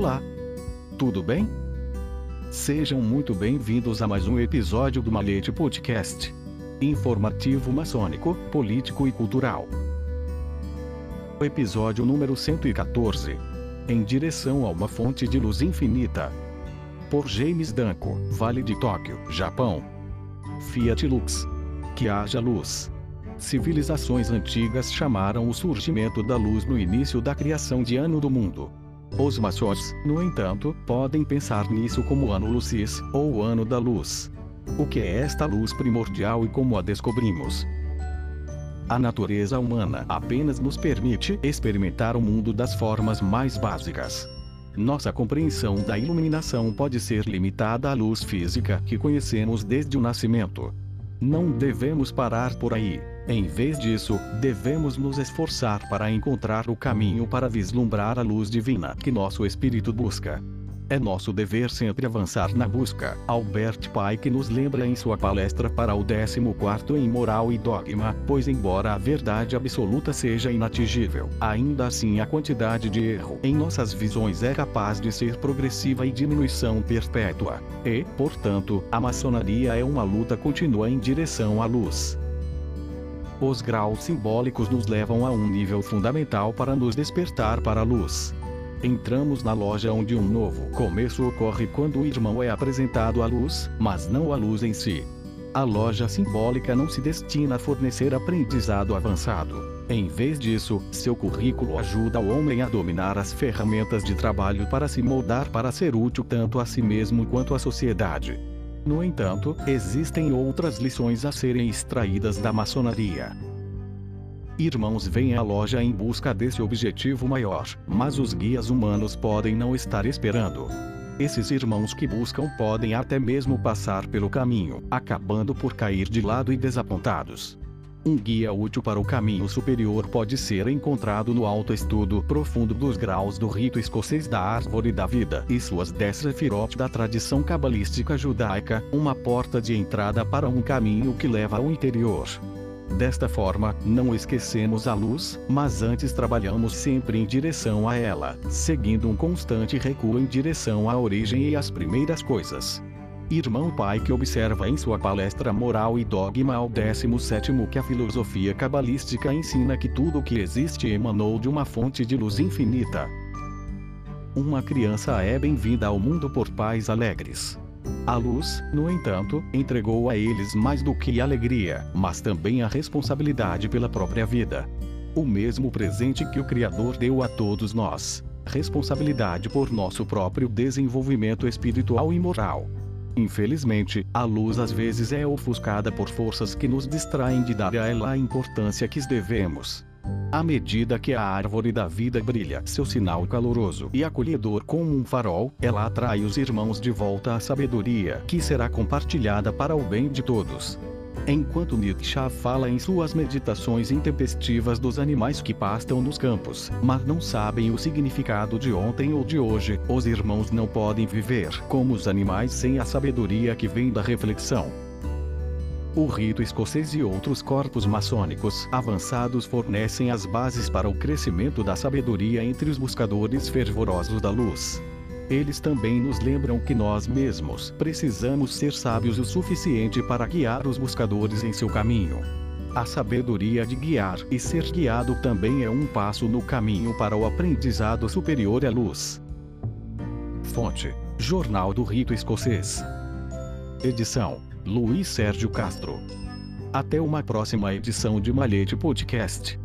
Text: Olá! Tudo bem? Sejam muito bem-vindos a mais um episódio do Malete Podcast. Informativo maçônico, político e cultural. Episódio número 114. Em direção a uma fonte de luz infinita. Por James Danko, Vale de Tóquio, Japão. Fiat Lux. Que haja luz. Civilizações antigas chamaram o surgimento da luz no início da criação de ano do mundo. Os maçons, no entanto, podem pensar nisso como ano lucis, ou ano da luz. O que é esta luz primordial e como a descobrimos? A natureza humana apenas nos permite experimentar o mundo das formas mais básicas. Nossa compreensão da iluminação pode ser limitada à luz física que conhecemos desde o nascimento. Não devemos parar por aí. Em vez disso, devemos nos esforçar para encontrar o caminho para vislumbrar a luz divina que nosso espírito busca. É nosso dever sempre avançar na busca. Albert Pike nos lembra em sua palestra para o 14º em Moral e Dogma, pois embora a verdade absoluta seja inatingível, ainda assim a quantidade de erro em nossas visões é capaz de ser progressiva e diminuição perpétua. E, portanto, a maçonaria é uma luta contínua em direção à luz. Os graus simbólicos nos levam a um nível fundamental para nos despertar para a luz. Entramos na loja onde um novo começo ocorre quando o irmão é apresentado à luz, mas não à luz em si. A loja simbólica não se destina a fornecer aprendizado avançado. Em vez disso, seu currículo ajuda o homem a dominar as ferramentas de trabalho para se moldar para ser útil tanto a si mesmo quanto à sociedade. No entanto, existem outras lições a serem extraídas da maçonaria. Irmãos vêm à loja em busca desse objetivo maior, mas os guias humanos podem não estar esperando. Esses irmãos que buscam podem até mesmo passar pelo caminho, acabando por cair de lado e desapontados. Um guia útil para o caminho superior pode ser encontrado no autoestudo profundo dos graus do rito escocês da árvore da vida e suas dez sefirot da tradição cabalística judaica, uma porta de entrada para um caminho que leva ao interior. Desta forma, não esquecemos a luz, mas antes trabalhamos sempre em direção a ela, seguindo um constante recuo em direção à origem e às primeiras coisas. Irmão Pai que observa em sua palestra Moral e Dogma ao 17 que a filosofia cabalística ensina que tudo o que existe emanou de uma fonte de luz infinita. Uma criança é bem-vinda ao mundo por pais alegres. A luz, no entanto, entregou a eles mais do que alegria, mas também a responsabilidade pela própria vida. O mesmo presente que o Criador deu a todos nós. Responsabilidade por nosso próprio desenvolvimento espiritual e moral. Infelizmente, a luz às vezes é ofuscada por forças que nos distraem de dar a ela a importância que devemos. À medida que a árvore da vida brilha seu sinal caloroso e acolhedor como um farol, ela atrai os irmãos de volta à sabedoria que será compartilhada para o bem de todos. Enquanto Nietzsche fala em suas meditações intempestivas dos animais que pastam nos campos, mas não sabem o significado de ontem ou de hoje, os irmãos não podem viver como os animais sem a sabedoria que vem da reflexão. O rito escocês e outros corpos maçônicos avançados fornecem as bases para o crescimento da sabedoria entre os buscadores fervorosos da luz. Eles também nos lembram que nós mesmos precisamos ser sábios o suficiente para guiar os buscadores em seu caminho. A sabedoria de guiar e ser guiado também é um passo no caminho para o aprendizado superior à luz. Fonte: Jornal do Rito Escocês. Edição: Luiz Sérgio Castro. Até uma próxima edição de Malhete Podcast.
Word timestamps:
Olá! 0.00 0.22
Tudo 0.96 1.22
bem? 1.22 1.46
Sejam 2.50 3.02
muito 3.02 3.34
bem-vindos 3.34 4.00
a 4.00 4.08
mais 4.08 4.26
um 4.26 4.40
episódio 4.40 5.02
do 5.02 5.12
Malete 5.12 5.52
Podcast. 5.52 6.34
Informativo 6.80 7.70
maçônico, 7.70 8.34
político 8.50 9.06
e 9.06 9.12
cultural. 9.12 9.68
Episódio 11.38 12.06
número 12.06 12.34
114. 12.34 13.36
Em 13.90 14.02
direção 14.02 14.64
a 14.64 14.70
uma 14.70 14.88
fonte 14.88 15.28
de 15.28 15.38
luz 15.38 15.60
infinita. 15.60 16.32
Por 17.10 17.28
James 17.28 17.70
Danko, 17.70 18.14
Vale 18.30 18.62
de 18.62 18.80
Tóquio, 18.80 19.18
Japão. 19.30 19.84
Fiat 20.72 21.06
Lux. 21.06 21.46
Que 21.94 22.08
haja 22.08 22.40
luz. 22.40 22.90
Civilizações 23.36 24.30
antigas 24.30 24.90
chamaram 24.90 25.46
o 25.46 25.52
surgimento 25.52 26.22
da 26.22 26.38
luz 26.38 26.64
no 26.64 26.78
início 26.78 27.20
da 27.20 27.34
criação 27.34 27.82
de 27.82 27.98
ano 27.98 28.18
do 28.18 28.30
mundo. 28.30 28.80
Os 29.18 29.38
maçons, 29.38 29.94
no 30.04 30.22
entanto, 30.22 30.74
podem 30.86 31.24
pensar 31.24 31.70
nisso 31.70 32.02
como 32.04 32.32
ano 32.32 32.50
lucis, 32.50 33.02
ou 33.12 33.42
ano 33.42 33.64
da 33.64 33.78
luz. 33.78 34.30
O 34.78 34.86
que 34.86 35.00
é 35.00 35.18
esta 35.18 35.46
luz 35.46 35.72
primordial 35.72 36.44
e 36.44 36.48
como 36.48 36.78
a 36.78 36.82
descobrimos? 36.82 37.66
A 38.88 38.98
natureza 38.98 39.58
humana 39.58 40.04
apenas 40.08 40.58
nos 40.58 40.76
permite 40.76 41.38
experimentar 41.42 42.16
o 42.16 42.20
mundo 42.20 42.52
das 42.52 42.74
formas 42.74 43.20
mais 43.20 43.56
básicas. 43.56 44.28
Nossa 44.76 45.12
compreensão 45.12 45.74
da 45.76 45.98
iluminação 45.98 46.72
pode 46.72 46.98
ser 47.00 47.24
limitada 47.26 47.90
à 47.90 47.94
luz 47.94 48.22
física 48.22 48.82
que 48.86 48.96
conhecemos 48.96 49.64
desde 49.64 49.98
o 49.98 50.00
nascimento. 50.00 50.72
Não 51.20 51.50
devemos 51.50 52.10
parar 52.10 52.54
por 52.54 52.72
aí. 52.72 53.00
Em 53.30 53.44
vez 53.44 53.78
disso, 53.78 54.18
devemos 54.40 54.96
nos 54.96 55.16
esforçar 55.16 55.88
para 55.88 56.10
encontrar 56.10 56.68
o 56.68 56.74
caminho 56.74 57.28
para 57.28 57.48
vislumbrar 57.48 58.18
a 58.18 58.22
luz 58.22 58.50
divina 58.50 58.96
que 58.96 59.12
nosso 59.12 59.46
espírito 59.46 59.92
busca. 59.92 60.42
É 60.88 60.98
nosso 60.98 61.32
dever 61.32 61.70
sempre 61.70 62.04
avançar 62.04 62.52
na 62.56 62.66
busca. 62.66 63.16
Albert 63.28 63.88
Pike 63.92 64.28
nos 64.28 64.48
lembra 64.48 64.84
em 64.84 64.96
sua 64.96 65.16
palestra 65.16 65.70
para 65.70 65.94
o 65.94 66.04
14º 66.04 66.96
em 66.96 67.08
Moral 67.08 67.52
e 67.52 67.58
Dogma, 67.58 68.16
pois 68.26 68.48
embora 68.48 68.94
a 68.94 68.98
verdade 68.98 69.54
absoluta 69.54 70.12
seja 70.12 70.50
inatingível, 70.50 71.28
ainda 71.40 71.86
assim 71.86 72.18
a 72.18 72.26
quantidade 72.26 72.90
de 72.90 73.00
erro 73.00 73.38
em 73.44 73.54
nossas 73.54 73.92
visões 73.92 74.42
é 74.42 74.52
capaz 74.52 75.00
de 75.00 75.12
ser 75.12 75.36
progressiva 75.36 76.04
e 76.04 76.10
diminuição 76.10 76.82
perpétua. 76.82 77.62
E, 77.84 78.04
portanto, 78.16 78.82
a 78.90 79.00
maçonaria 79.00 79.76
é 79.76 79.84
uma 79.84 80.02
luta 80.02 80.36
contínua 80.36 80.90
em 80.90 80.98
direção 80.98 81.62
à 81.62 81.66
luz. 81.66 82.18
Os 83.40 83.62
graus 83.62 84.04
simbólicos 84.04 84.68
nos 84.68 84.86
levam 84.86 85.24
a 85.24 85.30
um 85.30 85.48
nível 85.48 85.80
fundamental 85.80 86.52
para 86.52 86.76
nos 86.76 86.94
despertar 86.94 87.62
para 87.62 87.80
a 87.80 87.84
luz. 87.84 88.34
Entramos 88.82 89.42
na 89.42 89.54
loja 89.54 89.90
onde 89.92 90.14
um 90.14 90.20
novo 90.22 90.68
começo 90.72 91.26
ocorre 91.26 91.66
quando 91.66 92.00
o 92.00 92.06
irmão 92.06 92.42
é 92.42 92.50
apresentado 92.50 93.22
à 93.22 93.26
luz, 93.26 93.70
mas 93.78 94.06
não 94.08 94.30
à 94.32 94.36
luz 94.36 94.62
em 94.62 94.74
si. 94.74 95.02
A 95.54 95.62
loja 95.62 96.06
simbólica 96.06 96.76
não 96.76 96.88
se 96.88 97.00
destina 97.00 97.56
a 97.56 97.58
fornecer 97.58 98.14
aprendizado 98.14 98.94
avançado. 98.94 99.56
Em 99.88 100.06
vez 100.06 100.38
disso, 100.38 100.82
seu 100.92 101.16
currículo 101.16 101.78
ajuda 101.78 102.20
o 102.20 102.28
homem 102.28 102.60
a 102.60 102.68
dominar 102.68 103.16
as 103.16 103.32
ferramentas 103.32 104.04
de 104.04 104.14
trabalho 104.14 104.66
para 104.68 104.86
se 104.86 105.02
moldar 105.02 105.48
para 105.48 105.72
ser 105.72 105.96
útil 105.96 106.24
tanto 106.24 106.60
a 106.60 106.66
si 106.66 106.82
mesmo 106.82 107.24
quanto 107.24 107.54
à 107.54 107.58
sociedade. 107.58 108.38
No 108.84 109.04
entanto, 109.04 109.54
existem 109.66 110.32
outras 110.32 110.78
lições 110.78 111.24
a 111.24 111.32
serem 111.32 111.68
extraídas 111.68 112.38
da 112.38 112.52
maçonaria. 112.52 113.36
Irmãos 114.58 115.06
vêm 115.06 115.34
à 115.34 115.42
loja 115.42 115.82
em 115.82 115.90
busca 115.90 116.34
desse 116.34 116.60
objetivo 116.60 117.26
maior, 117.26 117.66
mas 117.86 118.18
os 118.18 118.34
guias 118.34 118.68
humanos 118.68 119.16
podem 119.16 119.54
não 119.54 119.74
estar 119.74 120.06
esperando. 120.06 120.68
Esses 121.18 121.50
irmãos 121.50 121.92
que 121.92 122.06
buscam 122.06 122.48
podem 122.56 122.94
até 122.94 123.18
mesmo 123.18 123.58
passar 123.58 124.06
pelo 124.06 124.30
caminho, 124.30 124.82
acabando 124.90 125.54
por 125.54 125.74
cair 125.74 126.08
de 126.08 126.22
lado 126.22 126.52
e 126.52 126.56
desapontados. 126.56 127.58
Um 128.02 128.16
guia 128.16 128.50
útil 128.50 128.82
para 128.82 128.98
o 128.98 129.04
caminho 129.04 129.46
superior 129.46 130.06
pode 130.06 130.38
ser 130.38 130.66
encontrado 130.68 131.34
no 131.34 131.44
autoestudo 131.44 132.22
profundo 132.22 132.72
dos 132.72 132.96
graus 132.96 133.36
do 133.36 133.46
rito 133.46 133.78
escocês 133.78 134.26
da 134.26 134.40
árvore 134.40 134.90
da 134.90 135.06
vida 135.06 135.44
e 135.50 135.60
suas 135.60 135.92
dez 135.92 136.16
sefirot 136.16 136.78
da 136.78 136.88
tradição 136.88 137.42
cabalística 137.42 138.16
judaica, 138.16 138.82
uma 138.90 139.14
porta 139.14 139.60
de 139.60 139.76
entrada 139.76 140.24
para 140.24 140.48
um 140.48 140.62
caminho 140.62 141.12
que 141.12 141.28
leva 141.28 141.58
ao 141.58 141.70
interior. 141.70 142.26
Desta 142.96 143.28
forma, 143.28 143.76
não 143.84 144.14
esquecemos 144.14 144.88
a 144.88 144.94
luz, 144.94 145.38
mas 145.46 145.82
antes 145.82 146.12
trabalhamos 146.12 146.74
sempre 146.74 147.18
em 147.18 147.26
direção 147.26 147.86
a 147.86 147.96
ela, 147.96 148.38
seguindo 148.48 149.10
um 149.10 149.14
constante 149.14 149.76
recuo 149.76 150.18
em 150.18 150.24
direção 150.24 150.88
à 150.88 150.98
origem 150.98 151.50
e 151.50 151.54
às 151.54 151.70
primeiras 151.70 152.22
coisas. 152.22 152.82
Irmão 153.30 153.70
Pai 153.70 154.00
que 154.00 154.12
observa 154.12 154.68
em 154.68 154.76
sua 154.76 154.98
palestra 154.98 155.52
Moral 155.52 155.96
e 156.00 156.04
Dogma 156.04 156.56
ao 156.56 156.68
17 156.68 157.52
que 157.70 157.78
a 157.78 157.82
filosofia 157.82 158.52
cabalística 158.52 159.32
ensina 159.32 159.78
que 159.78 159.88
tudo 159.88 160.18
o 160.18 160.22
que 160.22 160.40
existe 160.40 160.88
emanou 160.88 161.38
de 161.38 161.48
uma 161.48 161.64
fonte 161.64 162.04
de 162.04 162.16
luz 162.16 162.40
infinita. 162.40 163.08
Uma 164.34 164.60
criança 164.60 165.22
é 165.22 165.38
bem-vinda 165.38 165.86
ao 165.86 165.96
mundo 165.96 166.28
por 166.28 166.50
pais 166.50 166.90
alegres. 166.90 167.56
A 168.04 168.16
luz, 168.16 168.64
no 168.74 168.90
entanto, 168.90 169.44
entregou 169.54 170.10
a 170.10 170.16
eles 170.16 170.52
mais 170.52 170.82
do 170.82 170.92
que 170.92 171.20
alegria, 171.20 171.88
mas 171.94 172.20
também 172.20 172.62
a 172.62 172.66
responsabilidade 172.66 173.68
pela 173.68 173.88
própria 173.88 174.26
vida. 174.26 174.68
O 175.14 175.24
mesmo 175.24 175.70
presente 175.70 176.28
que 176.32 176.40
o 176.40 176.44
Criador 176.44 176.96
deu 176.96 177.22
a 177.22 177.28
todos 177.28 177.72
nós. 177.72 178.24
Responsabilidade 178.44 179.48
por 179.48 179.70
nosso 179.70 180.04
próprio 180.04 180.48
desenvolvimento 180.48 181.46
espiritual 181.46 182.12
e 182.12 182.18
moral. 182.18 182.68
Infelizmente, 183.16 184.06
a 184.12 184.24
luz 184.24 184.58
às 184.58 184.72
vezes 184.72 185.12
é 185.12 185.26
ofuscada 185.26 185.90
por 185.90 186.08
forças 186.08 186.54
que 186.54 186.68
nos 186.68 186.86
distraem 186.86 187.42
de 187.42 187.54
dar 187.54 187.74
a 187.74 187.88
ela 187.88 188.10
a 188.10 188.16
importância 188.16 188.86
que 188.88 189.00
devemos. 189.08 189.84
À 190.32 190.42
medida 190.42 190.98
que 190.98 191.12
a 191.12 191.22
árvore 191.22 191.72
da 191.72 191.86
vida 191.86 192.22
brilha 192.22 192.62
seu 192.64 192.84
sinal 192.84 193.26
caloroso 193.26 193.90
e 193.92 194.04
acolhedor 194.04 194.64
como 194.64 194.96
um 194.96 195.04
farol, 195.04 195.52
ela 195.60 195.84
atrai 195.84 196.22
os 196.22 196.36
irmãos 196.36 196.80
de 196.80 196.90
volta 196.90 197.34
à 197.34 197.40
sabedoria 197.40 198.22
que 198.26 198.40
será 198.40 198.68
compartilhada 198.68 199.52
para 199.52 199.74
o 199.74 199.82
bem 199.82 200.08
de 200.08 200.22
todos. 200.22 200.78
Enquanto 201.30 201.76
Nietzsche 201.76 202.28
fala 202.28 202.68
em 202.68 202.76
suas 202.76 203.14
meditações 203.14 203.92
intempestivas 203.92 204.80
dos 204.80 204.98
animais 204.98 205.40
que 205.40 205.54
pastam 205.54 206.02
nos 206.02 206.18
campos, 206.18 206.72
mas 206.82 207.06
não 207.06 207.20
sabem 207.20 207.70
o 207.70 207.78
significado 207.78 208.58
de 208.58 208.72
ontem 208.72 209.12
ou 209.12 209.22
de 209.22 209.38
hoje, 209.38 209.78
os 209.88 210.06
irmãos 210.06 210.50
não 210.50 210.66
podem 210.66 211.06
viver 211.06 211.56
como 211.68 211.94
os 211.94 212.08
animais 212.08 212.50
sem 212.50 212.80
a 212.80 212.84
sabedoria 212.84 213.54
que 213.54 213.68
vem 213.68 213.92
da 213.92 214.02
reflexão. 214.02 214.72
O 215.94 216.06
rito 216.06 216.42
escocês 216.42 216.94
e 216.94 217.02
outros 217.04 217.40
corpos 217.42 217.86
maçônicos 217.86 218.68
avançados 218.72 219.46
fornecem 219.46 220.10
as 220.10 220.26
bases 220.26 220.68
para 220.68 220.88
o 220.88 220.94
crescimento 220.94 221.62
da 221.62 221.76
sabedoria 221.76 222.42
entre 222.42 222.68
os 222.68 222.76
buscadores 222.76 223.48
fervorosos 223.48 224.20
da 224.20 224.30
luz. 224.30 224.82
Eles 225.30 225.60
também 225.60 226.00
nos 226.00 226.18
lembram 226.18 226.58
que 226.58 226.74
nós 226.74 227.06
mesmos 227.06 227.70
precisamos 227.78 228.52
ser 228.52 228.72
sábios 228.72 229.16
o 229.16 229.24
suficiente 229.24 230.02
para 230.02 230.26
guiar 230.26 230.66
os 230.66 230.76
buscadores 230.76 231.44
em 231.44 231.52
seu 231.52 231.68
caminho. 231.68 232.18
A 232.74 232.84
sabedoria 232.84 233.64
de 233.64 233.76
guiar 233.76 234.18
e 234.28 234.40
ser 234.40 234.64
guiado 234.72 235.14
também 235.22 235.62
é 235.62 235.70
um 235.70 235.86
passo 235.86 236.28
no 236.28 236.42
caminho 236.42 236.96
para 236.98 237.16
o 237.16 237.24
aprendizado 237.24 238.08
superior 238.08 238.66
à 238.66 238.70
luz. 238.70 239.22
Fonte: 240.42 240.92
Jornal 241.16 241.72
do 241.72 241.84
Rito 241.84 242.12
Escocês. 242.12 242.82
Edição: 243.84 244.42
Luiz 244.66 245.06
Sérgio 245.06 245.48
Castro. 245.48 245.94
Até 246.72 247.00
uma 247.00 247.22
próxima 247.22 247.72
edição 247.72 248.20
de 248.20 248.32
Malhete 248.32 248.76
Podcast. 248.76 249.58